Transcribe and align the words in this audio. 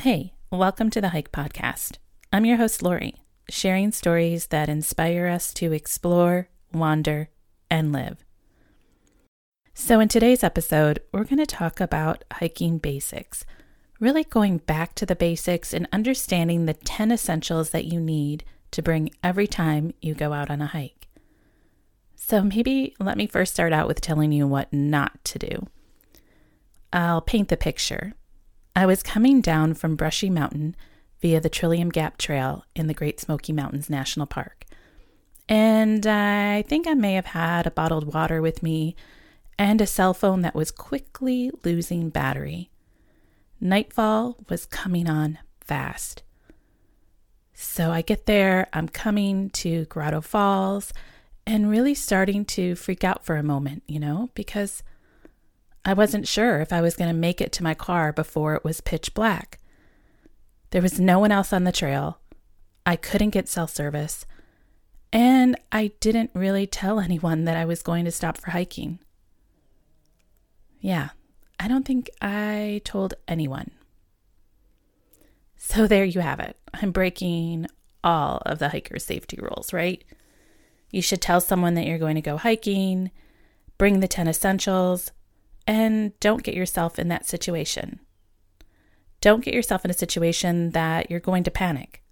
Hey, 0.00 0.32
welcome 0.50 0.88
to 0.92 1.02
the 1.02 1.10
Hike 1.10 1.30
Podcast. 1.30 1.98
I'm 2.32 2.46
your 2.46 2.56
host, 2.56 2.82
Lori, 2.82 3.16
sharing 3.50 3.92
stories 3.92 4.46
that 4.46 4.70
inspire 4.70 5.26
us 5.26 5.52
to 5.52 5.74
explore, 5.74 6.48
wander, 6.72 7.28
and 7.70 7.92
live. 7.92 8.24
So, 9.74 10.00
in 10.00 10.08
today's 10.08 10.42
episode, 10.42 11.02
we're 11.12 11.24
going 11.24 11.36
to 11.36 11.44
talk 11.44 11.82
about 11.82 12.24
hiking 12.32 12.78
basics, 12.78 13.44
really 13.98 14.24
going 14.24 14.56
back 14.56 14.94
to 14.94 15.04
the 15.04 15.14
basics 15.14 15.74
and 15.74 15.86
understanding 15.92 16.64
the 16.64 16.72
10 16.72 17.12
essentials 17.12 17.68
that 17.68 17.84
you 17.84 18.00
need 18.00 18.42
to 18.70 18.80
bring 18.80 19.10
every 19.22 19.46
time 19.46 19.92
you 20.00 20.14
go 20.14 20.32
out 20.32 20.48
on 20.48 20.62
a 20.62 20.66
hike. 20.68 21.08
So, 22.16 22.40
maybe 22.40 22.94
let 22.98 23.18
me 23.18 23.26
first 23.26 23.52
start 23.52 23.74
out 23.74 23.86
with 23.86 24.00
telling 24.00 24.32
you 24.32 24.46
what 24.46 24.72
not 24.72 25.22
to 25.26 25.38
do. 25.38 25.66
I'll 26.90 27.20
paint 27.20 27.50
the 27.50 27.58
picture. 27.58 28.14
I 28.74 28.86
was 28.86 29.02
coming 29.02 29.40
down 29.40 29.74
from 29.74 29.96
Brushy 29.96 30.30
Mountain 30.30 30.76
via 31.20 31.40
the 31.40 31.48
Trillium 31.48 31.90
Gap 31.90 32.18
Trail 32.18 32.64
in 32.74 32.86
the 32.86 32.94
Great 32.94 33.20
Smoky 33.20 33.52
Mountains 33.52 33.90
National 33.90 34.26
Park. 34.26 34.64
And 35.48 36.06
I 36.06 36.62
think 36.62 36.86
I 36.86 36.94
may 36.94 37.14
have 37.14 37.26
had 37.26 37.66
a 37.66 37.70
bottled 37.72 38.12
water 38.12 38.40
with 38.40 38.62
me 38.62 38.94
and 39.58 39.80
a 39.80 39.86
cell 39.86 40.14
phone 40.14 40.42
that 40.42 40.54
was 40.54 40.70
quickly 40.70 41.50
losing 41.64 42.08
battery. 42.08 42.70
Nightfall 43.60 44.38
was 44.48 44.64
coming 44.64 45.08
on 45.08 45.38
fast. 45.60 46.22
So 47.52 47.90
I 47.90 48.00
get 48.00 48.24
there, 48.24 48.68
I'm 48.72 48.88
coming 48.88 49.50
to 49.50 49.84
Grotto 49.86 50.22
Falls 50.22 50.94
and 51.46 51.68
really 51.68 51.94
starting 51.94 52.44
to 52.46 52.74
freak 52.74 53.04
out 53.04 53.24
for 53.24 53.36
a 53.36 53.42
moment, 53.42 53.82
you 53.86 53.98
know, 53.98 54.30
because 54.34 54.82
I 55.84 55.94
wasn't 55.94 56.28
sure 56.28 56.60
if 56.60 56.72
I 56.72 56.80
was 56.80 56.96
going 56.96 57.08
to 57.08 57.16
make 57.16 57.40
it 57.40 57.52
to 57.52 57.62
my 57.62 57.74
car 57.74 58.12
before 58.12 58.54
it 58.54 58.64
was 58.64 58.80
pitch 58.80 59.14
black. 59.14 59.58
There 60.70 60.82
was 60.82 61.00
no 61.00 61.18
one 61.18 61.32
else 61.32 61.52
on 61.52 61.64
the 61.64 61.72
trail. 61.72 62.18
I 62.84 62.96
couldn't 62.96 63.30
get 63.30 63.48
cell 63.48 63.66
service. 63.66 64.26
And 65.12 65.58
I 65.72 65.92
didn't 66.00 66.30
really 66.34 66.66
tell 66.66 67.00
anyone 67.00 67.44
that 67.44 67.56
I 67.56 67.64
was 67.64 67.82
going 67.82 68.04
to 68.04 68.12
stop 68.12 68.36
for 68.36 68.50
hiking. 68.50 69.00
Yeah, 70.80 71.10
I 71.58 71.68
don't 71.68 71.84
think 71.84 72.08
I 72.22 72.80
told 72.84 73.14
anyone. 73.26 73.72
So 75.56 75.86
there 75.86 76.04
you 76.04 76.20
have 76.20 76.40
it. 76.40 76.56
I'm 76.72 76.92
breaking 76.92 77.66
all 78.02 78.40
of 78.46 78.58
the 78.58 78.68
hiker's 78.68 79.04
safety 79.04 79.38
rules, 79.40 79.72
right? 79.72 80.02
You 80.90 81.02
should 81.02 81.20
tell 81.20 81.40
someone 81.40 81.74
that 81.74 81.86
you're 81.86 81.98
going 81.98 82.14
to 82.14 82.22
go 82.22 82.36
hiking, 82.36 83.10
bring 83.78 84.00
the 84.00 84.08
10 84.08 84.26
essentials, 84.26 85.12
and 85.66 86.18
don't 86.20 86.42
get 86.42 86.54
yourself 86.54 86.98
in 86.98 87.08
that 87.08 87.26
situation. 87.26 88.00
Don't 89.20 89.44
get 89.44 89.54
yourself 89.54 89.84
in 89.84 89.90
a 89.90 89.94
situation 89.94 90.70
that 90.70 91.10
you're 91.10 91.20
going 91.20 91.44
to 91.44 91.50
panic. 91.50 92.02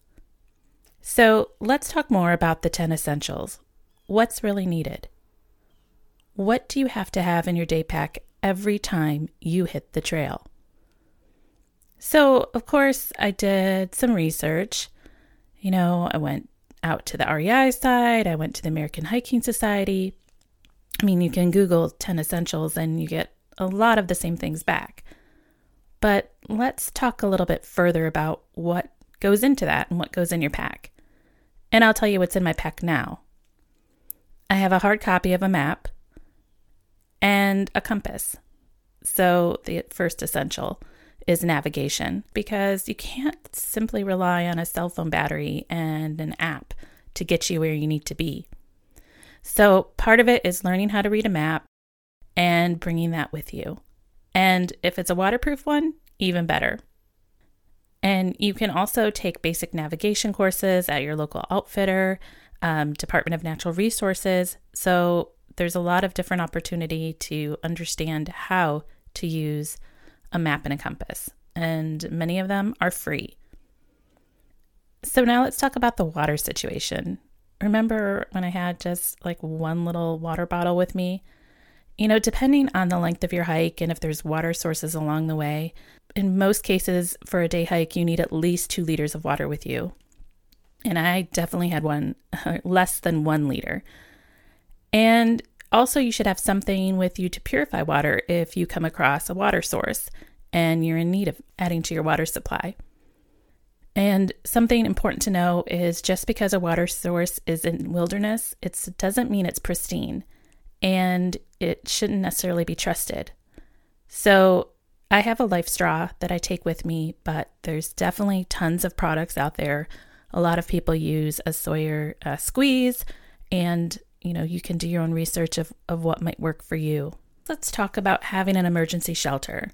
So 1.01 1.53
let's 1.59 1.91
talk 1.91 2.11
more 2.11 2.33
about 2.33 2.63
the 2.63 2.71
10 2.71 2.93
essentials. 2.93 3.61
What's 4.07 4.45
really 4.45 4.67
needed? 4.67 5.09
What 6.35 6.69
do 6.69 6.79
you 6.81 6.87
have 6.87 7.11
to 7.13 7.23
have 7.23 7.49
in 7.49 7.57
your 7.57 7.67
day 7.67 7.83
pack 7.83 8.19
every 8.43 8.79
time 8.79 9.29
you 9.41 9.65
hit 9.65 9.93
the 9.93 10.01
trail? 10.01 10.47
So, 11.99 12.51
of 12.55 12.65
course, 12.65 13.13
I 13.19 13.33
did 13.33 13.95
some 13.95 14.15
research. 14.15 14.89
You 15.59 15.71
know, 15.71 16.09
I 16.13 16.19
went 16.19 16.49
out 16.83 17.07
to 17.07 17.17
the 17.17 17.27
REI 17.27 17.73
side, 17.73 18.27
I 18.27 18.37
went 18.37 18.55
to 18.57 18.63
the 18.63 18.69
American 18.69 19.07
Hiking 19.07 19.43
Society. 19.43 20.15
I 21.03 21.05
mean, 21.05 21.21
you 21.21 21.31
can 21.31 21.51
Google 21.51 21.91
10 21.91 22.19
essentials 22.19 22.77
and 22.77 23.01
you 23.01 23.09
get 23.09 23.33
a 23.59 23.67
lot 23.67 23.99
of 23.99 24.09
the 24.09 24.15
same 24.15 24.37
things 24.37 24.63
back. 24.63 25.05
But 26.01 26.33
let's 26.49 26.91
talk 26.91 27.23
a 27.23 27.27
little 27.27 27.47
bit 27.47 27.65
further 27.65 28.07
about 28.07 28.43
what 28.55 28.93
goes 29.21 29.43
into 29.43 29.65
that 29.65 29.91
and 29.91 29.99
what 29.99 30.13
goes 30.13 30.33
in 30.33 30.41
your 30.41 30.51
pack. 30.51 30.93
And 31.71 31.85
I'll 31.85 31.95
tell 31.95 32.09
you 32.09 32.21
what's 32.21 32.37
in 32.37 32.45
my 32.45 32.53
pack 32.53 32.83
now. 32.83 33.21
I 34.49 34.55
have 34.55 34.73
a 34.73 34.79
hard 34.79 35.01
copy 35.01 35.33
of 35.33 35.43
a 35.43 35.49
map 35.49 35.89
and 37.21 37.71
a 37.75 37.81
compass. 37.81 38.37
So, 39.03 39.61
the 39.65 39.85
first 39.91 40.23
essential 40.23 40.81
is 41.27 41.45
navigation 41.45 42.25
because 42.33 42.89
you 42.89 42.95
can't 42.95 43.55
simply 43.55 44.03
rely 44.03 44.47
on 44.47 44.59
a 44.59 44.67
cell 44.67 44.89
phone 44.89 45.11
battery 45.11 45.67
and 45.69 46.21
an 46.21 46.35
app 46.39 46.75
to 47.15 47.25
get 47.25 47.51
you 47.51 47.61
where 47.61 47.75
you 47.75 47.87
need 47.87 48.05
to 48.07 48.15
be. 48.15 48.47
So, 49.43 49.89
part 49.97 50.21
of 50.21 50.29
it 50.29 50.43
is 50.45 50.65
learning 50.65 50.89
how 50.91 51.03
to 51.03 51.11
read 51.11 51.27
a 51.27 51.31
map 51.31 51.68
and 52.39 52.79
bringing 52.79 53.11
that 53.11 53.33
with 53.33 53.53
you. 53.53 53.81
And 54.33 54.73
if 54.85 54.97
it's 54.97 55.11
a 55.11 55.15
waterproof 55.15 55.67
one, 55.67 55.95
even 56.21 56.47
better. 56.47 56.79
And 58.01 58.37
you 58.39 58.55
can 58.55 58.71
also 58.71 59.11
take 59.11 59.43
basic 59.43 59.75
navigation 59.75 60.33
courses 60.33 60.89
at 60.89 61.03
your 61.03 61.17
local 61.17 61.45
outfitter, 61.51 62.21
um, 62.63 62.93
Department 62.93 63.35
of 63.35 63.43
Natural 63.43 63.75
Resources. 63.75 64.57
So 64.73 65.33
there's 65.57 65.75
a 65.75 65.81
lot 65.81 66.05
of 66.05 66.15
different 66.15 66.41
opportunity 66.41 67.15
to 67.15 67.57
understand 67.65 68.29
how 68.29 68.85
to 69.15 69.27
use 69.27 69.77
a 70.31 70.39
map 70.39 70.65
and 70.65 70.73
a 70.73 70.79
compass. 70.79 71.31
And 71.57 72.09
many 72.09 72.39
of 72.39 72.47
them 72.47 72.73
are 72.81 72.93
free. 72.93 73.37
So 75.03 75.25
now 75.25 75.43
let's 75.43 75.57
talk 75.57 75.75
about 75.75 75.97
the 75.97 76.05
water 76.05 76.37
situation. 76.37 77.19
Remember 77.61 78.29
when 78.31 78.45
I 78.45 78.51
had 78.51 78.79
just 78.79 79.25
like 79.25 79.43
one 79.43 79.85
little 79.85 80.21
water 80.21 80.47
bottle 80.47 80.77
with 80.77 80.95
me? 80.95 81.25
You 81.99 82.07
know, 82.07 82.21
depending 82.21 82.71
on 82.75 82.89
the 82.89 82.99
length 82.99 83.25
of 83.25 83.33
your 83.33 83.45
hike 83.45 83.81
and 83.81 83.91
if 83.91 83.99
there's 83.99 84.25
water 84.25 84.55
sources 84.55 84.95
along 84.95 85.27
the 85.27 85.35
way, 85.35 85.75
in 86.15 86.39
most 86.39 86.63
cases 86.63 87.17
for 87.27 87.43
a 87.43 87.49
day 87.49 87.65
hike, 87.65 87.97
you 87.97 88.05
need 88.05 88.21
at 88.21 88.33
least 88.33 88.71
two 88.71 88.85
liters 88.85 89.17
of 89.17 89.25
water 89.25 89.49
with 89.49 89.67
you. 89.67 89.93
And 90.85 90.97
I 90.97 91.23
definitely 91.23 91.71
had 91.71 91.83
one 91.83 92.15
less 92.65 93.01
than 93.01 93.25
one 93.25 93.49
liter. 93.49 93.83
And 94.93 95.43
also, 95.73 95.99
you 96.01 96.13
should 96.13 96.27
have 96.27 96.39
something 96.39 96.97
with 96.97 97.19
you 97.19 97.29
to 97.29 97.41
purify 97.41 97.83
water 97.83 98.23
if 98.29 98.57
you 98.57 98.67
come 98.67 98.85
across 98.85 99.29
a 99.29 99.35
water 99.35 99.61
source 99.61 100.09
and 100.53 100.87
you're 100.87 100.97
in 100.97 101.11
need 101.11 101.29
of 101.29 101.43
adding 101.59 101.83
to 101.83 101.95
your 101.95 102.05
water 102.05 102.25
supply. 102.25 102.77
And 103.95 104.33
something 104.45 104.87
important 104.87 105.21
to 105.23 105.31
know 105.31 105.65
is 105.67 106.01
just 106.01 106.29
because 106.29 106.53
a 106.53 106.61
water 106.61 106.87
source 106.87 107.41
is 107.45 107.65
in 107.65 107.93
wilderness, 107.93 108.55
it 108.63 108.89
doesn't 108.97 109.31
mean 109.31 109.45
it's 109.45 109.59
pristine 109.59 110.23
and 110.83 111.37
it 111.61 111.89
shouldn't 111.89 112.21
necessarily 112.21 112.65
be 112.65 112.75
trusted. 112.75 113.33
So 114.09 114.71
I 115.11 115.21
have 115.21 115.41
a 115.41 115.49
LifeStraw 115.49 116.11
that 116.21 116.33
I 116.33 116.39
take 116.39 116.65
with 116.65 116.85
me, 116.85 117.15
but 117.25 117.51
there's 117.63 117.93
definitely 117.93 118.45
tons 118.49 118.85
of 118.85 118.97
products 118.97 119.39
out 119.39 119.55
there. 119.55 119.89
A 120.33 120.41
lot 120.41 120.59
of 120.59 120.69
people 120.69 120.95
use 120.95 121.41
a 121.47 121.53
Sawyer 121.53 122.17
uh, 122.25 122.37
squeeze, 122.37 123.05
and 123.51 123.99
you 124.21 124.35
know 124.35 124.43
you 124.43 124.61
can 124.61 124.77
do 124.77 124.89
your 124.89 125.03
own 125.03 125.13
research 125.13 125.57
of, 125.57 125.73
of 125.89 126.05
what 126.05 126.21
might 126.21 126.41
work 126.41 126.63
for 126.63 126.77
you. 126.77 127.13
Let's 127.49 127.71
talk 127.71 127.97
about 127.97 128.25
having 128.25 128.57
an 128.57 128.67
emergency 128.67 129.15
shelter. 129.15 129.71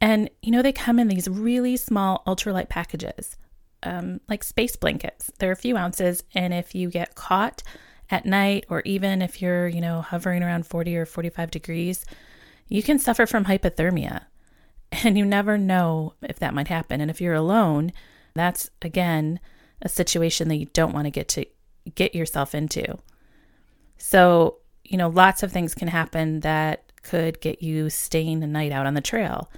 And 0.00 0.28
you 0.42 0.50
know 0.50 0.62
they 0.62 0.72
come 0.72 0.98
in 0.98 1.06
these 1.06 1.28
really 1.28 1.76
small 1.76 2.24
ultralight 2.26 2.68
packages, 2.68 3.36
um, 3.84 4.20
like 4.28 4.42
space 4.42 4.74
blankets. 4.74 5.30
They're 5.38 5.52
a 5.52 5.56
few 5.56 5.76
ounces, 5.76 6.24
and 6.34 6.52
if 6.52 6.74
you 6.74 6.90
get 6.90 7.14
caught 7.14 7.62
at 8.10 8.26
night, 8.26 8.66
or 8.68 8.82
even 8.84 9.22
if 9.22 9.40
you're, 9.40 9.68
you 9.68 9.80
know, 9.80 10.02
hovering 10.02 10.42
around 10.42 10.66
40 10.66 10.96
or 10.96 11.06
45 11.06 11.50
degrees, 11.50 12.04
you 12.68 12.82
can 12.82 12.98
suffer 12.98 13.26
from 13.26 13.44
hypothermia. 13.46 14.24
And 15.02 15.18
you 15.18 15.24
never 15.24 15.58
know 15.58 16.14
if 16.22 16.38
that 16.38 16.54
might 16.54 16.68
happen. 16.68 17.00
And 17.00 17.10
if 17.10 17.20
you're 17.20 17.34
alone, 17.34 17.92
that's 18.34 18.70
again 18.80 19.40
a 19.82 19.88
situation 19.88 20.46
that 20.48 20.56
you 20.56 20.66
don't 20.66 20.92
want 20.92 21.06
to 21.06 21.10
get 21.10 21.26
to 21.30 21.46
get 21.96 22.14
yourself 22.14 22.54
into. 22.54 22.98
So, 23.98 24.58
you 24.84 24.96
know, 24.96 25.08
lots 25.08 25.42
of 25.42 25.50
things 25.50 25.74
can 25.74 25.88
happen 25.88 26.40
that 26.40 26.92
could 27.02 27.40
get 27.40 27.62
you 27.62 27.90
staying 27.90 28.42
a 28.42 28.46
night 28.46 28.72
out 28.72 28.86
on 28.86 28.94
the 28.94 29.00
trail. 29.00 29.50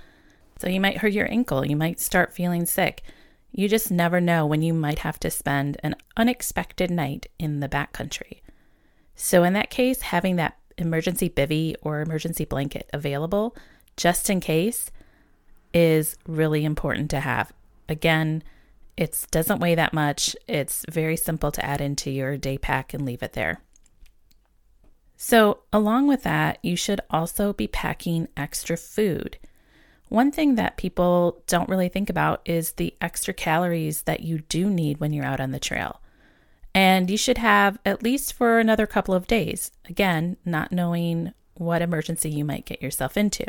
So 0.59 0.69
you 0.69 0.81
might 0.81 0.99
hurt 0.99 1.13
your 1.13 1.31
ankle, 1.31 1.67
you 1.67 1.77
might 1.77 2.01
start 2.01 2.33
feeling 2.33 2.67
sick. 2.67 3.03
You 3.53 3.69
just 3.69 3.91
never 3.91 4.21
know 4.21 4.45
when 4.45 4.63
you 4.63 4.75
might 4.75 4.99
have 5.01 5.19
to 5.21 5.31
spend 5.31 5.79
an 5.83 5.97
unexpected 6.17 6.91
night 6.91 7.27
in 7.39 7.61
the 7.61 7.69
backcountry. 7.69 8.41
So, 9.17 9.43
in 9.45 9.55
that 9.55 9.71
case, 9.71 10.03
having 10.03 10.37
that 10.37 10.59
emergency 10.79 11.29
bivy 11.31 11.75
or 11.81 12.01
emergency 12.01 12.45
blanket 12.45 12.89
available 12.93 13.57
just 13.97 14.29
in 14.29 14.41
case 14.41 14.91
is 15.73 16.17
really 16.27 16.65
important 16.65 17.11
to 17.11 17.21
have. 17.21 17.53
Again, 17.89 18.43
it 18.97 19.27
doesn't 19.31 19.61
weigh 19.61 19.75
that 19.75 19.93
much. 19.93 20.37
It's 20.47 20.85
very 20.91 21.17
simple 21.17 21.51
to 21.53 21.65
add 21.65 21.81
into 21.81 22.11
your 22.11 22.37
day 22.37 22.59
pack 22.59 22.95
and 22.95 23.05
leave 23.05 23.23
it 23.23 23.33
there. 23.33 23.61
So, 25.17 25.61
along 25.73 26.09
with 26.09 26.23
that, 26.25 26.59
you 26.63 26.77
should 26.77 27.01
also 27.11 27.55
be 27.55 27.67
packing 27.67 28.29
extra 28.37 28.77
food. 28.77 29.39
One 30.09 30.31
thing 30.31 30.55
that 30.55 30.77
people 30.77 31.43
don't 31.47 31.69
really 31.69 31.89
think 31.89 32.11
about 32.11 32.43
is 32.45 32.73
the 32.73 32.95
extra 33.01 33.35
calories 33.35 34.03
that 34.03 34.21
you 34.21 34.41
do 34.41 34.69
need 34.69 34.99
when 35.01 35.13
you're 35.13 35.25
out 35.25 35.41
on 35.41 35.53
the 35.53 35.59
trail. 35.59 36.01
And 36.77 37.11
you 37.11 37.17
should 37.17 37.39
have 37.39 37.79
at 37.87 38.03
least 38.03 38.35
for 38.35 38.59
another 38.59 38.87
couple 38.87 39.15
of 39.15 39.27
days. 39.27 39.71
Again, 39.89 40.37
not 40.45 40.73
knowing 40.73 41.33
what 41.55 41.81
emergency 41.81 42.29
you 42.29 42.45
might 42.45 42.67
get 42.67 42.83
yourself 42.83 43.17
into. 43.17 43.47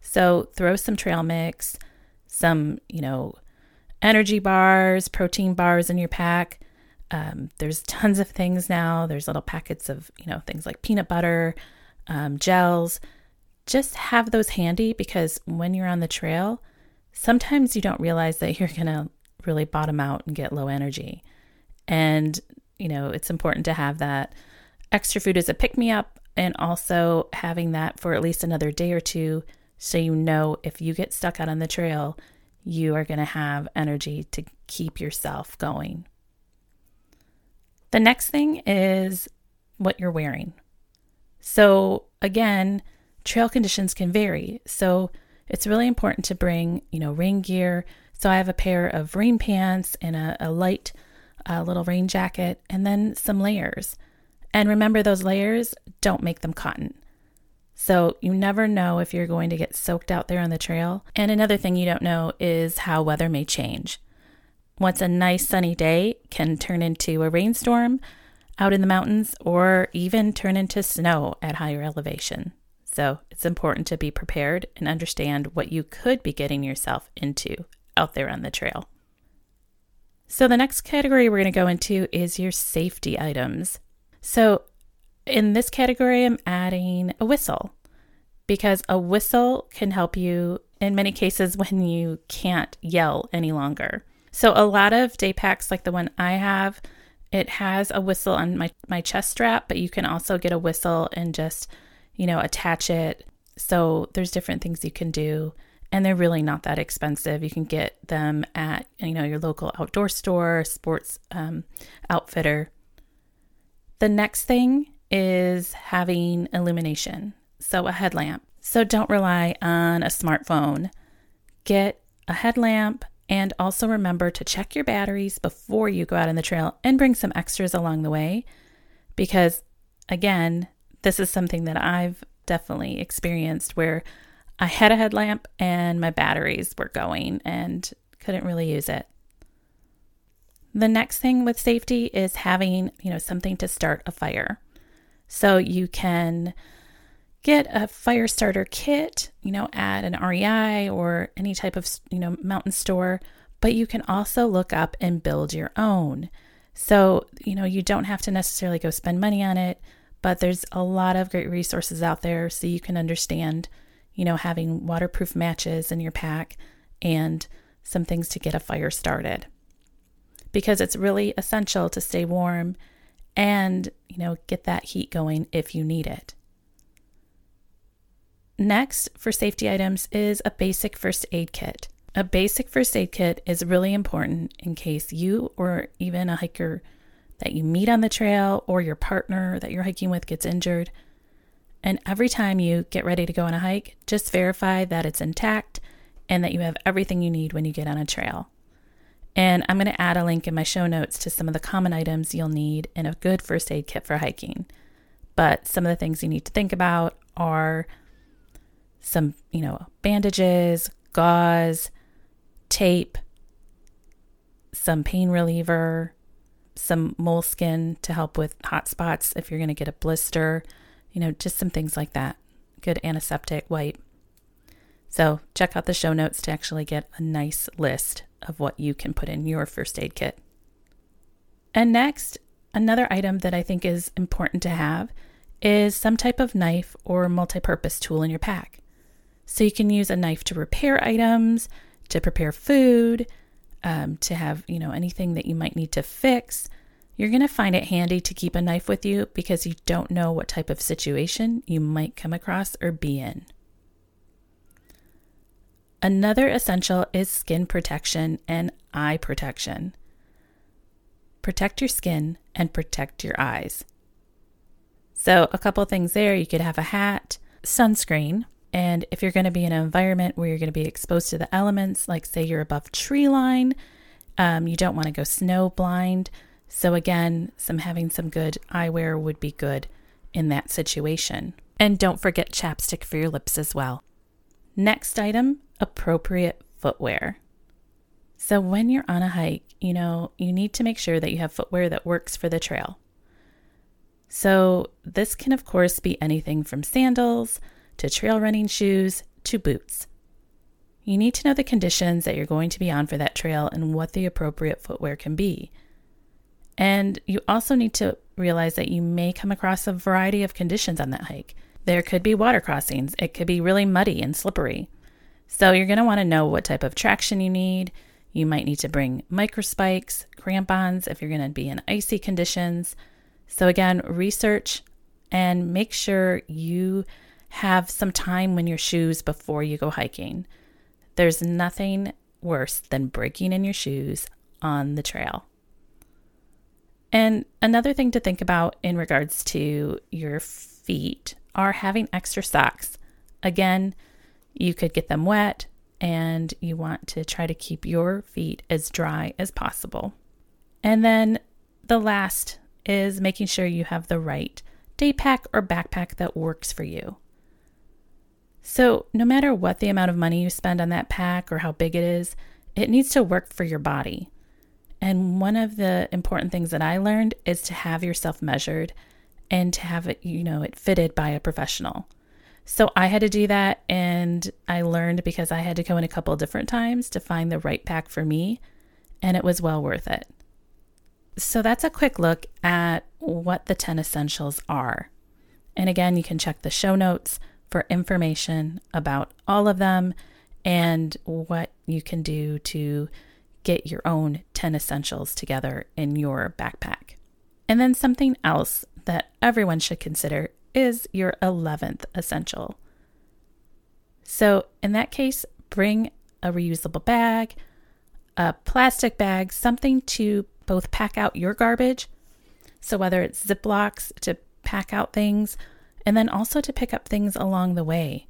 So 0.00 0.48
throw 0.52 0.74
some 0.74 0.96
trail 0.96 1.22
mix, 1.22 1.78
some, 2.26 2.80
you 2.88 3.00
know, 3.00 3.36
energy 4.02 4.40
bars, 4.40 5.06
protein 5.06 5.54
bars 5.54 5.90
in 5.90 5.96
your 5.96 6.08
pack. 6.08 6.58
Um, 7.12 7.50
there's 7.58 7.84
tons 7.84 8.18
of 8.18 8.30
things 8.30 8.68
now. 8.68 9.06
There's 9.06 9.28
little 9.28 9.42
packets 9.42 9.88
of, 9.88 10.10
you 10.18 10.26
know, 10.26 10.42
things 10.44 10.66
like 10.66 10.82
peanut 10.82 11.06
butter, 11.06 11.54
um, 12.08 12.36
gels. 12.36 12.98
Just 13.66 13.94
have 13.94 14.32
those 14.32 14.48
handy 14.48 14.92
because 14.92 15.38
when 15.44 15.72
you're 15.72 15.86
on 15.86 16.00
the 16.00 16.08
trail, 16.08 16.60
sometimes 17.12 17.76
you 17.76 17.80
don't 17.80 18.00
realize 18.00 18.38
that 18.38 18.58
you're 18.58 18.68
going 18.68 18.86
to 18.86 19.08
really 19.44 19.64
bottom 19.64 20.00
out 20.00 20.24
and 20.26 20.34
get 20.34 20.52
low 20.52 20.66
energy. 20.66 21.22
And, 21.86 22.40
you 22.78 22.88
know, 22.88 23.10
it's 23.10 23.30
important 23.30 23.64
to 23.66 23.72
have 23.72 23.98
that 23.98 24.34
extra 24.92 25.20
food 25.20 25.36
as 25.36 25.48
a 25.48 25.54
pick 25.54 25.76
me 25.76 25.90
up 25.90 26.20
and 26.36 26.54
also 26.58 27.28
having 27.32 27.72
that 27.72 27.98
for 27.98 28.14
at 28.14 28.22
least 28.22 28.44
another 28.44 28.70
day 28.70 28.92
or 28.92 29.00
two 29.00 29.42
so 29.78 29.98
you 29.98 30.14
know 30.14 30.56
if 30.62 30.80
you 30.80 30.94
get 30.94 31.12
stuck 31.12 31.40
out 31.40 31.48
on 31.48 31.58
the 31.58 31.66
trail, 31.66 32.18
you 32.64 32.94
are 32.94 33.04
going 33.04 33.18
to 33.18 33.24
have 33.24 33.68
energy 33.76 34.24
to 34.32 34.44
keep 34.66 35.00
yourself 35.00 35.56
going. 35.58 36.06
The 37.90 38.00
next 38.00 38.30
thing 38.30 38.62
is 38.66 39.28
what 39.76 40.00
you're 40.00 40.10
wearing. 40.10 40.54
So, 41.40 42.04
again, 42.20 42.82
trail 43.24 43.48
conditions 43.48 43.94
can 43.94 44.10
vary. 44.10 44.60
So, 44.66 45.10
it's 45.48 45.66
really 45.66 45.86
important 45.86 46.24
to 46.24 46.34
bring, 46.34 46.82
you 46.90 46.98
know, 46.98 47.12
rain 47.12 47.40
gear. 47.40 47.84
So, 48.18 48.28
I 48.28 48.36
have 48.38 48.48
a 48.48 48.54
pair 48.54 48.88
of 48.88 49.14
rain 49.14 49.38
pants 49.38 49.96
and 50.02 50.16
a, 50.16 50.36
a 50.40 50.50
light 50.50 50.92
uh, 51.48 51.62
little 51.62 51.84
rain 51.84 52.08
jacket 52.08 52.60
and 52.68 52.86
then 52.86 53.14
some 53.14 53.40
layers. 53.40 53.96
And 54.52 54.68
remember, 54.68 55.02
those 55.02 55.22
layers 55.22 55.74
don't 56.00 56.22
make 56.22 56.40
them 56.40 56.52
cotton. 56.52 56.94
So 57.74 58.16
you 58.22 58.32
never 58.34 58.66
know 58.66 59.00
if 59.00 59.12
you're 59.12 59.26
going 59.26 59.50
to 59.50 59.56
get 59.56 59.76
soaked 59.76 60.10
out 60.10 60.28
there 60.28 60.40
on 60.40 60.50
the 60.50 60.58
trail. 60.58 61.04
And 61.14 61.30
another 61.30 61.58
thing 61.58 61.76
you 61.76 61.84
don't 61.84 62.02
know 62.02 62.32
is 62.40 62.78
how 62.78 63.02
weather 63.02 63.28
may 63.28 63.44
change. 63.44 64.00
Once 64.78 65.00
a 65.00 65.08
nice 65.08 65.46
sunny 65.46 65.74
day 65.74 66.16
can 66.30 66.56
turn 66.56 66.82
into 66.82 67.22
a 67.22 67.30
rainstorm 67.30 68.00
out 68.58 68.72
in 68.72 68.80
the 68.80 68.86
mountains 68.86 69.34
or 69.40 69.88
even 69.92 70.32
turn 70.32 70.56
into 70.56 70.82
snow 70.82 71.34
at 71.42 71.56
higher 71.56 71.82
elevation. 71.82 72.52
So 72.84 73.18
it's 73.30 73.44
important 73.44 73.86
to 73.88 73.98
be 73.98 74.10
prepared 74.10 74.66
and 74.76 74.88
understand 74.88 75.48
what 75.48 75.70
you 75.70 75.82
could 75.82 76.22
be 76.22 76.32
getting 76.32 76.62
yourself 76.62 77.10
into 77.14 77.56
out 77.94 78.14
there 78.14 78.30
on 78.30 78.40
the 78.40 78.50
trail. 78.50 78.88
So 80.28 80.48
the 80.48 80.56
next 80.56 80.82
category 80.82 81.28
we're 81.28 81.38
going 81.38 81.52
to 81.52 81.60
go 81.60 81.68
into 81.68 82.08
is 82.12 82.38
your 82.38 82.52
safety 82.52 83.18
items. 83.18 83.78
So 84.20 84.62
in 85.24 85.52
this 85.52 85.70
category, 85.70 86.24
I'm 86.24 86.38
adding 86.46 87.12
a 87.20 87.24
whistle 87.24 87.72
because 88.46 88.82
a 88.88 88.98
whistle 88.98 89.68
can 89.72 89.92
help 89.92 90.16
you 90.16 90.60
in 90.80 90.94
many 90.94 91.12
cases 91.12 91.56
when 91.56 91.80
you 91.80 92.18
can't 92.28 92.76
yell 92.80 93.28
any 93.32 93.52
longer. 93.52 94.04
So 94.32 94.52
a 94.54 94.66
lot 94.66 94.92
of 94.92 95.16
day 95.16 95.32
packs 95.32 95.70
like 95.70 95.84
the 95.84 95.92
one 95.92 96.10
I 96.18 96.32
have, 96.32 96.80
it 97.32 97.48
has 97.48 97.90
a 97.94 98.00
whistle 98.00 98.34
on 98.34 98.56
my, 98.56 98.70
my 98.88 99.00
chest 99.00 99.30
strap, 99.30 99.66
but 99.68 99.78
you 99.78 99.88
can 99.88 100.04
also 100.04 100.38
get 100.38 100.52
a 100.52 100.58
whistle 100.58 101.08
and 101.12 101.34
just, 101.34 101.68
you 102.14 102.26
know, 102.26 102.40
attach 102.40 102.90
it. 102.90 103.26
So 103.56 104.10
there's 104.12 104.30
different 104.30 104.62
things 104.62 104.84
you 104.84 104.90
can 104.90 105.10
do 105.10 105.54
and 105.92 106.04
they're 106.04 106.16
really 106.16 106.42
not 106.42 106.64
that 106.64 106.78
expensive. 106.78 107.42
You 107.42 107.50
can 107.50 107.64
get 107.64 107.96
them 108.06 108.44
at, 108.54 108.86
you 108.98 109.12
know, 109.12 109.24
your 109.24 109.38
local 109.38 109.72
outdoor 109.78 110.08
store, 110.08 110.64
sports 110.64 111.18
um, 111.30 111.64
outfitter. 112.10 112.70
The 113.98 114.08
next 114.08 114.44
thing 114.44 114.92
is 115.10 115.72
having 115.72 116.48
illumination, 116.52 117.34
so 117.58 117.86
a 117.86 117.92
headlamp. 117.92 118.42
So 118.60 118.84
don't 118.84 119.08
rely 119.08 119.54
on 119.62 120.02
a 120.02 120.06
smartphone. 120.06 120.90
Get 121.64 122.02
a 122.28 122.32
headlamp 122.32 123.04
and 123.28 123.52
also 123.58 123.88
remember 123.88 124.30
to 124.30 124.44
check 124.44 124.74
your 124.74 124.84
batteries 124.84 125.38
before 125.38 125.88
you 125.88 126.04
go 126.04 126.16
out 126.16 126.28
on 126.28 126.34
the 126.34 126.42
trail 126.42 126.76
and 126.84 126.98
bring 126.98 127.14
some 127.14 127.32
extras 127.34 127.74
along 127.74 128.02
the 128.02 128.10
way 128.10 128.44
because, 129.14 129.62
again, 130.08 130.68
this 131.02 131.18
is 131.18 131.30
something 131.30 131.64
that 131.64 131.76
I've 131.76 132.24
definitely 132.46 133.00
experienced 133.00 133.76
where 133.76 134.02
I 134.58 134.66
had 134.66 134.92
a 134.92 134.96
headlamp 134.96 135.46
and 135.58 136.00
my 136.00 136.10
batteries 136.10 136.74
were 136.78 136.90
going 136.94 137.40
and 137.44 137.90
couldn't 138.20 138.44
really 138.44 138.72
use 138.72 138.88
it. 138.88 139.06
The 140.74 140.88
next 140.88 141.18
thing 141.18 141.44
with 141.44 141.58
safety 141.58 142.06
is 142.06 142.36
having, 142.36 142.90
you 143.00 143.10
know, 143.10 143.18
something 143.18 143.56
to 143.58 143.68
start 143.68 144.02
a 144.06 144.10
fire. 144.10 144.60
So 145.28 145.56
you 145.56 145.88
can 145.88 146.54
get 147.42 147.66
a 147.70 147.86
fire 147.86 148.28
starter 148.28 148.64
kit, 148.64 149.30
you 149.40 149.52
know, 149.52 149.68
at 149.72 150.04
an 150.04 150.20
REI 150.20 150.88
or 150.88 151.30
any 151.36 151.54
type 151.54 151.76
of, 151.76 151.88
you 152.10 152.18
know, 152.18 152.36
mountain 152.42 152.72
store, 152.72 153.20
but 153.60 153.74
you 153.74 153.86
can 153.86 154.02
also 154.02 154.46
look 154.46 154.72
up 154.72 154.96
and 155.00 155.22
build 155.22 155.54
your 155.54 155.70
own. 155.76 156.28
So, 156.74 157.26
you 157.44 157.54
know, 157.54 157.64
you 157.64 157.82
don't 157.82 158.04
have 158.04 158.20
to 158.22 158.30
necessarily 158.30 158.78
go 158.78 158.90
spend 158.90 159.20
money 159.20 159.42
on 159.42 159.56
it, 159.56 159.80
but 160.20 160.40
there's 160.40 160.64
a 160.72 160.82
lot 160.82 161.16
of 161.16 161.30
great 161.30 161.48
resources 161.48 162.02
out 162.02 162.22
there 162.22 162.50
so 162.50 162.66
you 162.66 162.80
can 162.80 162.96
understand, 162.96 163.68
you 164.16 164.24
know, 164.24 164.36
having 164.36 164.86
waterproof 164.86 165.36
matches 165.36 165.92
in 165.92 166.00
your 166.00 166.10
pack 166.10 166.56
and 167.00 167.46
some 167.84 168.04
things 168.04 168.28
to 168.30 168.40
get 168.40 168.54
a 168.54 168.58
fire 168.58 168.90
started 168.90 169.46
because 170.50 170.80
it's 170.80 170.96
really 170.96 171.34
essential 171.38 171.88
to 171.90 172.00
stay 172.00 172.24
warm 172.24 172.74
and, 173.36 173.90
you 174.08 174.16
know, 174.16 174.36
get 174.46 174.64
that 174.64 174.86
heat 174.86 175.10
going 175.10 175.46
if 175.52 175.74
you 175.74 175.84
need 175.84 176.06
it. 176.06 176.34
Next, 178.58 179.10
for 179.18 179.30
safety 179.30 179.68
items, 179.70 180.08
is 180.10 180.40
a 180.46 180.50
basic 180.50 180.96
first 180.96 181.26
aid 181.30 181.52
kit. 181.52 181.88
A 182.14 182.24
basic 182.24 182.70
first 182.70 182.96
aid 182.96 183.12
kit 183.12 183.42
is 183.44 183.62
really 183.62 183.92
important 183.92 184.54
in 184.58 184.74
case 184.74 185.12
you 185.12 185.52
or 185.58 185.88
even 185.98 186.30
a 186.30 186.36
hiker 186.36 186.82
that 187.40 187.52
you 187.52 187.62
meet 187.62 187.90
on 187.90 188.00
the 188.00 188.08
trail 188.08 188.64
or 188.66 188.80
your 188.80 188.96
partner 188.96 189.58
that 189.60 189.70
you're 189.70 189.82
hiking 189.82 190.08
with 190.08 190.26
gets 190.26 190.46
injured. 190.46 190.90
And 191.86 192.00
every 192.04 192.28
time 192.28 192.58
you 192.58 192.84
get 192.90 193.04
ready 193.04 193.26
to 193.26 193.32
go 193.32 193.44
on 193.44 193.54
a 193.54 193.60
hike, 193.60 193.94
just 194.08 194.32
verify 194.32 194.84
that 194.86 195.06
it's 195.06 195.20
intact 195.20 195.78
and 196.28 196.42
that 196.42 196.52
you 196.52 196.58
have 196.58 196.76
everything 196.84 197.22
you 197.22 197.30
need 197.30 197.52
when 197.52 197.64
you 197.64 197.72
get 197.72 197.86
on 197.86 197.96
a 197.96 198.04
trail. 198.04 198.50
And 199.36 199.64
I'm 199.68 199.76
going 199.76 199.86
to 199.86 200.00
add 200.00 200.16
a 200.16 200.24
link 200.24 200.48
in 200.48 200.54
my 200.54 200.64
show 200.64 200.88
notes 200.88 201.16
to 201.18 201.30
some 201.30 201.46
of 201.46 201.54
the 201.54 201.60
common 201.60 201.92
items 201.92 202.34
you'll 202.34 202.48
need 202.48 202.88
in 202.96 203.06
a 203.06 203.14
good 203.14 203.40
first 203.40 203.70
aid 203.70 203.86
kit 203.86 204.04
for 204.04 204.18
hiking. 204.18 204.66
But 205.36 205.68
some 205.68 205.86
of 205.86 205.90
the 205.90 205.96
things 205.96 206.24
you 206.24 206.28
need 206.28 206.44
to 206.46 206.52
think 206.52 206.72
about 206.72 207.18
are 207.36 207.86
some, 209.00 209.34
you 209.52 209.60
know, 209.60 209.86
bandages, 210.02 210.90
gauze, 211.12 211.92
tape, 212.68 213.16
some 214.72 215.04
pain 215.04 215.28
reliever, 215.28 216.14
some 216.74 217.14
moleskin 217.16 217.96
to 218.02 218.12
help 218.12 218.36
with 218.36 218.56
hot 218.64 218.88
spots 218.88 219.32
if 219.36 219.52
you're 219.52 219.60
going 219.60 219.68
to 219.68 219.74
get 219.74 219.86
a 219.86 219.92
blister, 219.92 220.64
you 221.16 221.20
know, 221.20 221.32
just 221.32 221.56
some 221.56 221.70
things 221.70 221.96
like 221.96 222.12
that. 222.12 222.36
Good 222.82 223.00
antiseptic 223.02 223.64
wipe. 223.70 223.96
So 225.08 225.40
check 225.54 225.74
out 225.74 225.86
the 225.86 225.94
show 225.94 226.12
notes 226.12 226.42
to 226.42 226.50
actually 226.50 226.84
get 226.84 227.08
a 227.16 227.22
nice 227.22 227.70
list 227.78 228.24
of 228.42 228.60
what 228.60 228.78
you 228.78 228.92
can 228.92 229.14
put 229.14 229.30
in 229.30 229.46
your 229.46 229.64
first 229.64 229.98
aid 229.98 230.14
kit. 230.14 230.36
And 231.72 231.90
next, 231.90 232.36
another 232.74 233.08
item 233.10 233.38
that 233.38 233.54
I 233.54 233.62
think 233.62 233.82
is 233.82 234.12
important 234.14 234.62
to 234.64 234.68
have 234.68 235.10
is 235.62 235.96
some 235.96 236.18
type 236.18 236.38
of 236.38 236.54
knife 236.54 236.94
or 237.02 237.30
multi 237.30 237.60
purpose 237.60 237.98
tool 237.98 238.22
in 238.22 238.28
your 238.28 238.38
pack. 238.38 238.80
So 239.46 239.64
you 239.64 239.72
can 239.72 239.88
use 239.88 240.10
a 240.10 240.16
knife 240.16 240.44
to 240.44 240.54
repair 240.54 241.02
items, 241.02 241.70
to 242.10 242.20
prepare 242.20 242.52
food, 242.52 243.26
um, 243.82 244.18
to 244.18 244.34
have, 244.34 244.64
you 244.68 244.78
know, 244.78 244.90
anything 244.90 245.32
that 245.32 245.46
you 245.46 245.54
might 245.54 245.76
need 245.76 245.92
to 245.92 246.02
fix. 246.02 246.68
You're 247.16 247.30
going 247.30 247.40
to 247.40 247.48
find 247.48 247.74
it 247.74 247.84
handy 247.84 248.20
to 248.20 248.34
keep 248.34 248.54
a 248.54 248.62
knife 248.62 248.88
with 248.88 249.06
you 249.06 249.26
because 249.32 249.66
you 249.66 249.74
don't 249.86 250.10
know 250.10 250.32
what 250.32 250.48
type 250.48 250.68
of 250.68 250.80
situation 250.80 251.62
you 251.66 251.80
might 251.80 252.16
come 252.16 252.32
across 252.32 252.76
or 252.82 252.92
be 252.92 253.18
in. 253.18 253.46
Another 256.02 256.48
essential 256.48 257.06
is 257.12 257.30
skin 257.30 257.66
protection 257.66 258.38
and 258.46 258.70
eye 258.92 259.16
protection. 259.16 259.94
Protect 261.40 261.80
your 261.80 261.88
skin 261.88 262.36
and 262.54 262.72
protect 262.72 263.24
your 263.24 263.34
eyes. 263.38 263.84
So, 265.14 265.48
a 265.52 265.58
couple 265.58 265.84
things 265.86 266.12
there 266.12 266.36
you 266.36 266.46
could 266.46 266.60
have 266.60 266.76
a 266.76 266.82
hat, 266.82 267.38
sunscreen, 267.62 268.44
and 268.72 269.06
if 269.10 269.22
you're 269.22 269.32
going 269.32 269.44
to 269.44 269.50
be 269.50 269.64
in 269.64 269.72
an 269.72 269.82
environment 269.82 270.36
where 270.36 270.48
you're 270.48 270.58
going 270.58 270.68
to 270.68 270.72
be 270.72 270.86
exposed 270.86 271.30
to 271.30 271.38
the 271.38 271.52
elements, 271.54 272.08
like 272.08 272.26
say 272.26 272.42
you're 272.42 272.60
above 272.60 272.92
tree 272.92 273.28
line, 273.28 273.74
um, 274.36 274.68
you 274.68 274.76
don't 274.76 274.94
want 274.94 275.06
to 275.06 275.12
go 275.12 275.24
snow 275.24 275.70
blind. 275.70 276.30
So, 276.68 276.94
again, 276.94 277.52
some 277.56 277.78
having 277.78 278.10
some 278.10 278.28
good 278.28 278.58
eyewear 278.70 279.18
would 279.18 279.40
be 279.40 279.52
good 279.52 279.86
in 280.32 280.48
that 280.48 280.70
situation. 280.70 281.54
And 281.78 281.98
don't 281.98 282.20
forget 282.20 282.52
chapstick 282.52 283.04
for 283.04 283.16
your 283.16 283.30
lips 283.30 283.58
as 283.58 283.74
well. 283.74 284.02
Next 284.74 285.18
item 285.18 285.60
appropriate 285.80 286.60
footwear. 286.78 287.38
So, 288.36 288.60
when 288.60 288.90
you're 288.90 289.04
on 289.08 289.22
a 289.22 289.28
hike, 289.28 289.74
you 289.80 289.94
know, 289.94 290.32
you 290.38 290.52
need 290.52 290.72
to 290.74 290.84
make 290.84 290.98
sure 290.98 291.20
that 291.20 291.30
you 291.30 291.38
have 291.38 291.52
footwear 291.52 291.88
that 291.88 292.04
works 292.06 292.36
for 292.36 292.48
the 292.48 292.60
trail. 292.60 292.98
So, 294.28 294.90
this 295.04 295.34
can, 295.34 295.52
of 295.52 295.64
course, 295.64 296.00
be 296.00 296.20
anything 296.20 296.62
from 296.62 296.82
sandals 296.82 297.60
to 297.96 298.10
trail 298.10 298.40
running 298.40 298.66
shoes 298.66 299.22
to 299.44 299.58
boots. 299.58 300.06
You 301.04 301.16
need 301.16 301.34
to 301.34 301.48
know 301.48 301.54
the 301.54 301.64
conditions 301.64 302.24
that 302.24 302.36
you're 302.36 302.46
going 302.46 302.68
to 302.70 302.78
be 302.78 302.90
on 302.90 303.06
for 303.06 303.16
that 303.16 303.36
trail 303.36 303.70
and 303.72 303.94
what 303.94 304.12
the 304.12 304.26
appropriate 304.26 304.82
footwear 304.82 305.16
can 305.16 305.36
be. 305.36 305.70
And 306.78 307.18
you 307.26 307.40
also 307.48 307.74
need 307.74 307.94
to 307.94 308.18
realize 308.36 308.74
that 308.74 308.88
you 308.88 309.00
may 309.00 309.32
come 309.32 309.50
across 309.50 309.86
a 309.86 309.92
variety 309.92 310.42
of 310.42 310.54
conditions 310.54 311.00
on 311.00 311.10
that 311.10 311.24
hike. 311.24 311.54
There 311.86 312.02
could 312.02 312.22
be 312.22 312.34
water 312.34 312.60
crossings, 312.60 313.14
it 313.18 313.32
could 313.32 313.46
be 313.46 313.60
really 313.60 313.84
muddy 313.84 314.20
and 314.20 314.36
slippery. 314.36 314.88
So 315.48 315.72
you're 315.72 315.86
going 315.86 315.98
to 315.98 316.04
want 316.04 316.18
to 316.18 316.24
know 316.24 316.46
what 316.46 316.64
type 316.64 316.82
of 316.82 316.94
traction 316.94 317.40
you 317.40 317.48
need. 317.48 317.92
You 318.32 318.44
might 318.44 318.66
need 318.66 318.80
to 318.80 318.88
bring 318.88 319.22
microspikes, 319.32 320.26
crampons 320.36 321.06
if 321.06 321.22
you're 321.22 321.30
going 321.30 321.40
to 321.40 321.48
be 321.48 321.68
in 321.68 321.80
icy 321.88 322.18
conditions. 322.18 322.96
So, 323.46 323.68
again, 323.68 324.02
research 324.04 324.82
and 325.30 325.72
make 325.72 325.92
sure 325.92 326.42
you 326.46 327.04
have 327.48 327.88
some 327.88 328.12
time 328.12 328.54
when 328.54 328.66
your 328.66 328.78
shoes 328.78 329.22
before 329.22 329.62
you 329.62 329.78
go 329.78 329.90
hiking. 329.90 330.46
There's 331.14 331.40
nothing 331.40 332.12
worse 332.42 332.80
than 332.80 333.06
breaking 333.06 333.52
in 333.52 333.64
your 333.64 333.72
shoes 333.72 334.26
on 334.60 334.96
the 334.96 335.02
trail. 335.02 335.46
And 337.12 337.44
another 337.62 337.92
thing 337.92 338.10
to 338.12 338.20
think 338.20 338.40
about 338.40 338.76
in 338.82 338.96
regards 338.96 339.44
to 339.44 339.98
your 340.10 340.40
feet 340.40 341.34
are 341.54 341.72
having 341.72 342.08
extra 342.12 342.42
socks. 342.42 342.98
Again, 343.42 343.94
you 344.54 344.74
could 344.74 344.92
get 344.92 345.08
them 345.08 345.24
wet 345.24 345.66
and 346.00 346.52
you 346.60 346.76
want 346.76 347.06
to 347.08 347.24
try 347.24 347.46
to 347.46 347.54
keep 347.54 347.86
your 347.86 348.22
feet 348.22 348.62
as 348.68 348.90
dry 348.90 349.32
as 349.38 349.50
possible. 349.50 350.14
And 350.82 351.04
then 351.04 351.38
the 351.84 351.98
last 351.98 352.58
is 352.84 353.20
making 353.20 353.46
sure 353.46 353.66
you 353.66 353.84
have 353.84 354.08
the 354.08 354.20
right 354.20 354.62
day 354.96 355.12
pack 355.12 355.46
or 355.52 355.62
backpack 355.62 356.16
that 356.16 356.36
works 356.36 356.72
for 356.72 356.84
you. 356.84 357.16
So, 358.62 359.06
no 359.14 359.24
matter 359.24 359.54
what 359.54 359.78
the 359.78 359.88
amount 359.88 360.10
of 360.10 360.16
money 360.16 360.42
you 360.42 360.50
spend 360.50 360.80
on 360.80 360.88
that 360.88 361.08
pack 361.08 361.52
or 361.52 361.58
how 361.58 361.72
big 361.72 361.94
it 361.94 362.02
is, 362.02 362.34
it 362.74 362.90
needs 362.90 363.10
to 363.10 363.22
work 363.22 363.52
for 363.52 363.62
your 363.64 363.78
body. 363.78 364.28
And 365.00 365.40
one 365.40 365.56
of 365.56 365.76
the 365.76 366.08
important 366.12 366.52
things 366.52 366.70
that 366.70 366.82
I 366.82 366.98
learned 366.98 367.34
is 367.44 367.62
to 367.62 367.74
have 367.74 368.02
yourself 368.02 368.40
measured 368.40 368.92
and 369.50 369.72
to 369.74 369.82
have 369.82 370.08
it, 370.08 370.24
you 370.24 370.42
know, 370.42 370.62
it 370.62 370.76
fitted 370.76 371.14
by 371.14 371.30
a 371.30 371.40
professional. 371.40 372.08
So 372.64 372.90
I 372.96 373.06
had 373.06 373.20
to 373.20 373.28
do 373.28 373.46
that 373.46 373.82
and 373.88 374.50
I 374.66 374.82
learned 374.82 375.22
because 375.22 375.52
I 375.52 375.60
had 375.60 375.76
to 375.76 375.84
go 375.84 375.96
in 375.96 376.04
a 376.04 376.08
couple 376.08 376.34
different 376.34 376.68
times 376.68 377.08
to 377.10 377.20
find 377.20 377.52
the 377.52 377.60
right 377.60 377.84
pack 377.84 378.08
for 378.08 378.24
me, 378.24 378.60
and 379.22 379.36
it 379.36 379.44
was 379.44 379.62
well 379.62 379.82
worth 379.82 380.08
it. 380.08 380.26
So 381.36 381.62
that's 381.62 381.84
a 381.84 381.90
quick 381.90 382.18
look 382.18 382.46
at 382.62 383.06
what 383.18 383.66
the 383.66 383.74
10 383.74 383.98
essentials 383.98 384.60
are. 384.68 385.10
And 385.76 385.88
again, 385.88 386.16
you 386.16 386.22
can 386.22 386.38
check 386.38 386.62
the 386.62 386.70
show 386.70 386.96
notes 386.96 387.38
for 387.70 387.86
information 387.90 388.80
about 388.94 389.30
all 389.46 389.68
of 389.68 389.78
them 389.78 390.14
and 390.64 391.16
what 391.24 391.70
you 391.86 392.02
can 392.02 392.22
do 392.22 392.58
to 392.58 393.08
get 393.66 393.88
your 393.88 394.00
own 394.04 394.44
10 394.54 394.76
essentials 394.76 395.34
together 395.34 395.86
in 395.96 396.14
your 396.14 396.54
backpack. 396.56 397.16
And 397.68 397.80
then 397.80 397.94
something 397.94 398.36
else 398.44 398.84
that 399.06 399.32
everyone 399.42 399.80
should 399.80 399.98
consider 399.98 400.50
is 400.72 401.08
your 401.12 401.34
11th 401.42 402.04
essential. 402.14 402.76
So, 404.22 404.66
in 404.84 404.92
that 404.92 405.10
case, 405.10 405.44
bring 405.68 406.12
a 406.44 406.52
reusable 406.52 407.04
bag, 407.04 407.56
a 408.36 408.52
plastic 408.52 409.18
bag, 409.18 409.52
something 409.52 410.00
to 410.02 410.46
both 410.66 410.92
pack 410.92 411.18
out 411.18 411.34
your 411.34 411.52
garbage. 411.52 412.06
So, 412.80 412.96
whether 412.96 413.20
it's 413.20 413.44
Ziplocs 413.44 414.12
to 414.20 414.36
pack 414.62 414.92
out 414.92 415.12
things 415.12 415.56
and 416.04 416.16
then 416.16 416.28
also 416.28 416.60
to 416.60 416.72
pick 416.72 416.94
up 416.94 417.08
things 417.08 417.34
along 417.34 417.74
the 417.74 417.82
way. 417.82 418.28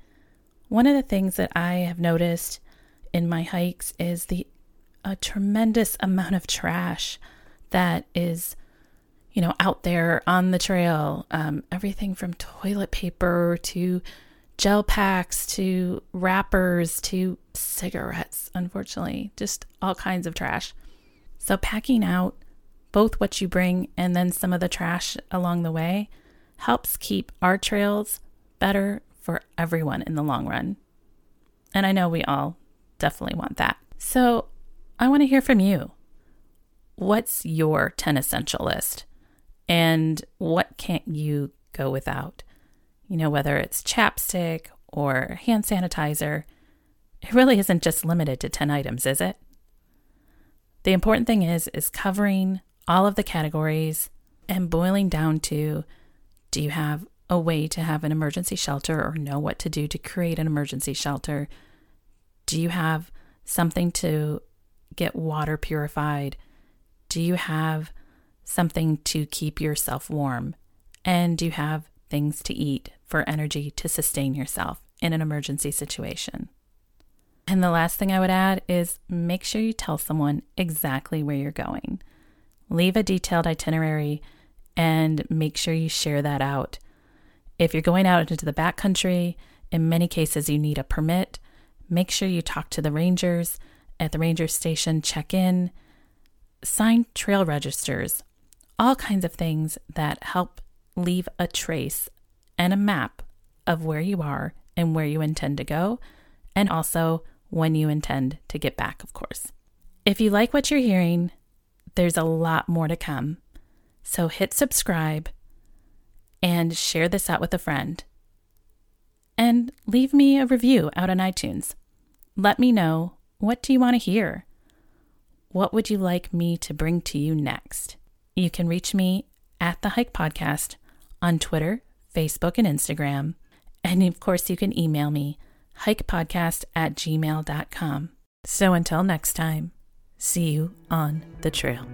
One 0.69 0.87
of 0.87 0.95
the 0.95 1.03
things 1.03 1.37
that 1.37 1.53
I 1.55 1.75
have 1.75 1.99
noticed 1.99 2.61
in 3.13 3.29
my 3.29 3.43
hikes 3.43 3.93
is 3.99 4.27
the 4.27 4.47
a 5.07 5.17
tremendous 5.17 5.97
amount 6.01 6.35
of 6.35 6.47
trash 6.47 7.19
that 7.71 8.05
is 8.15 8.57
you 9.33 9.41
know 9.41 9.55
out 9.61 9.83
there 9.85 10.23
on 10.27 10.51
the 10.51 10.59
trail 10.59 11.27
um, 11.31 11.63
everything 11.71 12.15
from 12.15 12.35
toilet 12.35 12.91
paper 12.91 13.59
to 13.63 14.03
gel 14.59 14.83
packs 14.83 15.47
to 15.47 16.03
wrappers 16.13 17.01
to 17.01 17.39
cigarettes 17.55 18.51
unfortunately 18.55 19.31
just 19.37 19.65
all 19.81 19.95
kinds 19.95 20.27
of 20.27 20.35
trash 20.35 20.75
so 21.39 21.57
packing 21.57 22.03
out 22.03 22.35
both 22.93 23.21
what 23.21 23.41
you 23.41 23.47
bring 23.47 23.89
and 23.97 24.17
then 24.17 24.33
some 24.33 24.53
of 24.53 24.61
the 24.61 24.69
trash 24.69 25.17
along 25.31 25.63
the 25.63 25.71
way 25.71 26.09
helps 26.57 26.97
keep 26.97 27.31
our 27.43 27.59
trails 27.59 28.21
better 28.59 29.03
for 29.21 29.43
everyone 29.59 30.03
in 30.03 30.15
the 30.15 30.23
long 30.23 30.47
run. 30.47 30.77
And 31.75 31.85
I 31.85 31.93
know 31.93 32.09
we 32.09 32.23
all 32.25 32.57
definitely 32.99 33.37
want 33.37 33.57
that. 33.59 33.77
So 33.99 34.47
I 34.99 35.09
want 35.09 35.23
to 35.23 35.27
hear 35.27 35.43
from 35.43 35.61
you. 35.61 35.93
What's 36.97 37.45
your 37.45 37.93
10 37.97 38.17
essential 38.17 38.65
list? 38.65 39.05
And 39.69 40.25
what 40.39 40.77
can't 40.79 41.07
you 41.07 41.53
go 41.73 41.91
without? 41.91 42.43
You 43.09 43.17
know, 43.17 43.29
whether 43.29 43.57
it's 43.59 43.83
chapstick 43.83 44.67
or 44.89 45.39
hand 45.43 45.65
sanitizer, 45.65 46.45
it 47.21 47.33
really 47.33 47.59
isn't 47.59 47.83
just 47.83 48.05
limited 48.05 48.41
to 48.41 48.49
10 48.49 48.71
items, 48.71 49.05
is 49.05 49.21
it? 49.21 49.37
The 50.85 50.93
important 50.93 51.27
thing 51.27 51.43
is 51.43 51.69
is 51.69 51.91
covering 51.91 52.61
all 52.89 53.07
of 53.07 53.17
the 53.17 53.25
categories 53.25 54.09
and 54.49 54.71
boiling 54.71 55.09
down 55.09 55.41
to 55.41 55.85
do 56.53 56.63
you 56.63 56.71
have 56.71 57.05
a 57.29 57.39
way 57.39 57.67
to 57.67 57.81
have 57.83 58.05
an 58.05 58.13
emergency 58.13 58.55
shelter 58.55 59.05
or 59.05 59.15
know 59.15 59.39
what 59.39 59.59
to 59.59 59.69
do 59.69 59.89
to 59.89 59.99
create 59.99 60.39
an 60.39 60.47
emergency 60.47 60.95
shelter? 60.95 61.49
Do 62.47 62.61
you 62.61 62.69
have 62.69 63.11
something 63.45 63.91
to 63.93 64.41
get 64.97 65.15
water 65.15 65.57
purified? 65.57 66.37
Do 67.09 67.21
you 67.21 67.35
have 67.35 67.93
something 68.45 68.99
to 68.99 69.27
keep 69.27 69.61
yourself 69.61 70.11
warm? 70.11 70.57
And 71.05 71.39
do 71.39 71.45
you 71.45 71.51
have 71.53 71.91
things 72.09 72.43
to 72.45 72.55
eat 72.55 72.91
for 73.05 73.29
energy 73.29 73.71
to 73.71 73.89
sustain 73.89 74.35
yourself 74.35 74.81
in 75.01 75.13
an 75.13 75.23
emergency 75.23 75.71
situation? 75.71 76.49
And 77.49 77.63
the 77.63 77.71
last 77.71 77.97
thing 77.97 78.11
I 78.11 78.19
would 78.19 78.31
add 78.31 78.63
is 78.69 78.99
make 79.09 79.45
sure 79.45 79.61
you 79.61 79.73
tell 79.73 79.99
someone 79.99 80.43
exactly 80.57 81.23
where 81.23 81.37
you're 81.37 81.53
going. 81.53 82.03
Leave 82.69 82.97
a 82.97 83.05
detailed 83.05 83.47
itinerary 83.47 84.21
and 84.77 85.25
make 85.31 85.57
sure 85.57 85.73
you 85.73 85.89
share 85.89 86.23
that 86.23 86.43
out. 86.43 86.79
If 87.59 87.73
you're 87.73 87.83
going 87.83 88.07
out 88.07 88.31
into 88.31 88.45
the 88.45 88.53
backcountry, 88.53 89.37
in 89.71 89.89
many 89.89 90.09
cases 90.09 90.49
you 90.49 90.59
need 90.59 90.79
a 90.79 90.85
permit. 90.85 91.39
Make 91.89 92.11
sure 92.11 92.29
you 92.29 92.43
talk 92.43 92.69
to 92.71 92.83
the 92.83 92.93
rangers 92.93 93.59
at 93.99 94.13
the 94.13 94.19
ranger 94.19 94.49
station, 94.49 95.03
check 95.03 95.33
in, 95.33 95.71
sign 96.63 97.07
trail 97.15 97.45
registers, 97.45 98.23
all 98.79 98.95
kinds 98.95 99.25
of 99.25 99.33
things 99.33 99.79
that 99.93 100.23
help 100.23 100.61
leave 100.97 101.29
a 101.39 101.47
trace 101.47 102.09
and 102.59 102.73
a 102.73 102.77
map 102.77 103.23
of 103.67 103.85
where 103.85 104.01
you 104.01 104.23
are 104.23 104.55
and 104.77 104.95
where 104.95 105.07
you 105.07 105.21
intend 105.21 105.59
to 105.59 105.65
go, 105.65 105.99
and 106.55 106.69
also 106.69 107.23
when 107.49 107.75
you 107.75 107.89
intend 107.89 108.39
to 108.49 108.59
get 108.59 108.77
back, 108.77 109.03
of 109.03 109.13
course. 109.13 109.53
If 110.05 110.21
you 110.21 110.31
like 110.31 110.53
what 110.53 110.71
you're 110.71 110.81
hearing, 110.81 111.33
there's 111.95 112.17
a 112.17 112.25
lot 112.25 112.69
more 112.69 112.89
to 112.89 112.97
come. 112.97 113.39
So 114.03 114.29
hit 114.29 114.55
subscribe 114.55 115.29
and 116.43 116.77
share 116.77 117.09
this 117.09 117.29
out 117.29 117.41
with 117.41 117.53
a 117.55 117.59
friend. 117.59 118.03
And 119.39 119.73
leave 119.87 120.15
me 120.15 120.39
a 120.39 120.47
review 120.47 120.91
out 120.97 121.11
on 121.11 121.19
iTunes. 121.19 121.75
Let 122.37 122.59
me 122.59 122.73
know 122.73 123.16
what 123.39 123.63
do 123.63 123.73
you 123.73 123.81
want 123.81 123.95
to 123.95 123.99
hear? 123.99 124.45
What 125.51 125.73
would 125.73 125.91
you 125.91 125.99
like 125.99 126.33
me 126.33 126.57
to 126.59 126.75
bring 126.75 127.01
to 127.03 127.19
you 127.19 127.35
next? 127.35 127.97
You 128.35 128.51
can 128.51 128.69
reach 128.69 128.95
me 128.95 129.27
at 129.61 129.81
the 129.83 129.91
Hike 129.91 130.13
Podcast 130.13 130.77
on 131.23 131.39
Twitter, 131.39 131.83
Facebook, 132.15 132.59
and 132.59 132.67
Instagram. 132.67 133.35
And 133.83 134.03
of 134.03 134.21
course, 134.21 134.51
you 134.51 134.57
can 134.57 134.79
email 134.79 135.11
me 135.11 135.39
hikepodcast 135.81 136.65
at 136.75 136.95
gmail.com. 136.95 138.11
So 138.45 138.73
until 138.73 139.03
next 139.03 139.35
time, 139.35 139.73
see 140.19 140.51
you 140.51 140.75
on 140.91 141.23
the 141.43 141.51
trail. 141.51 141.87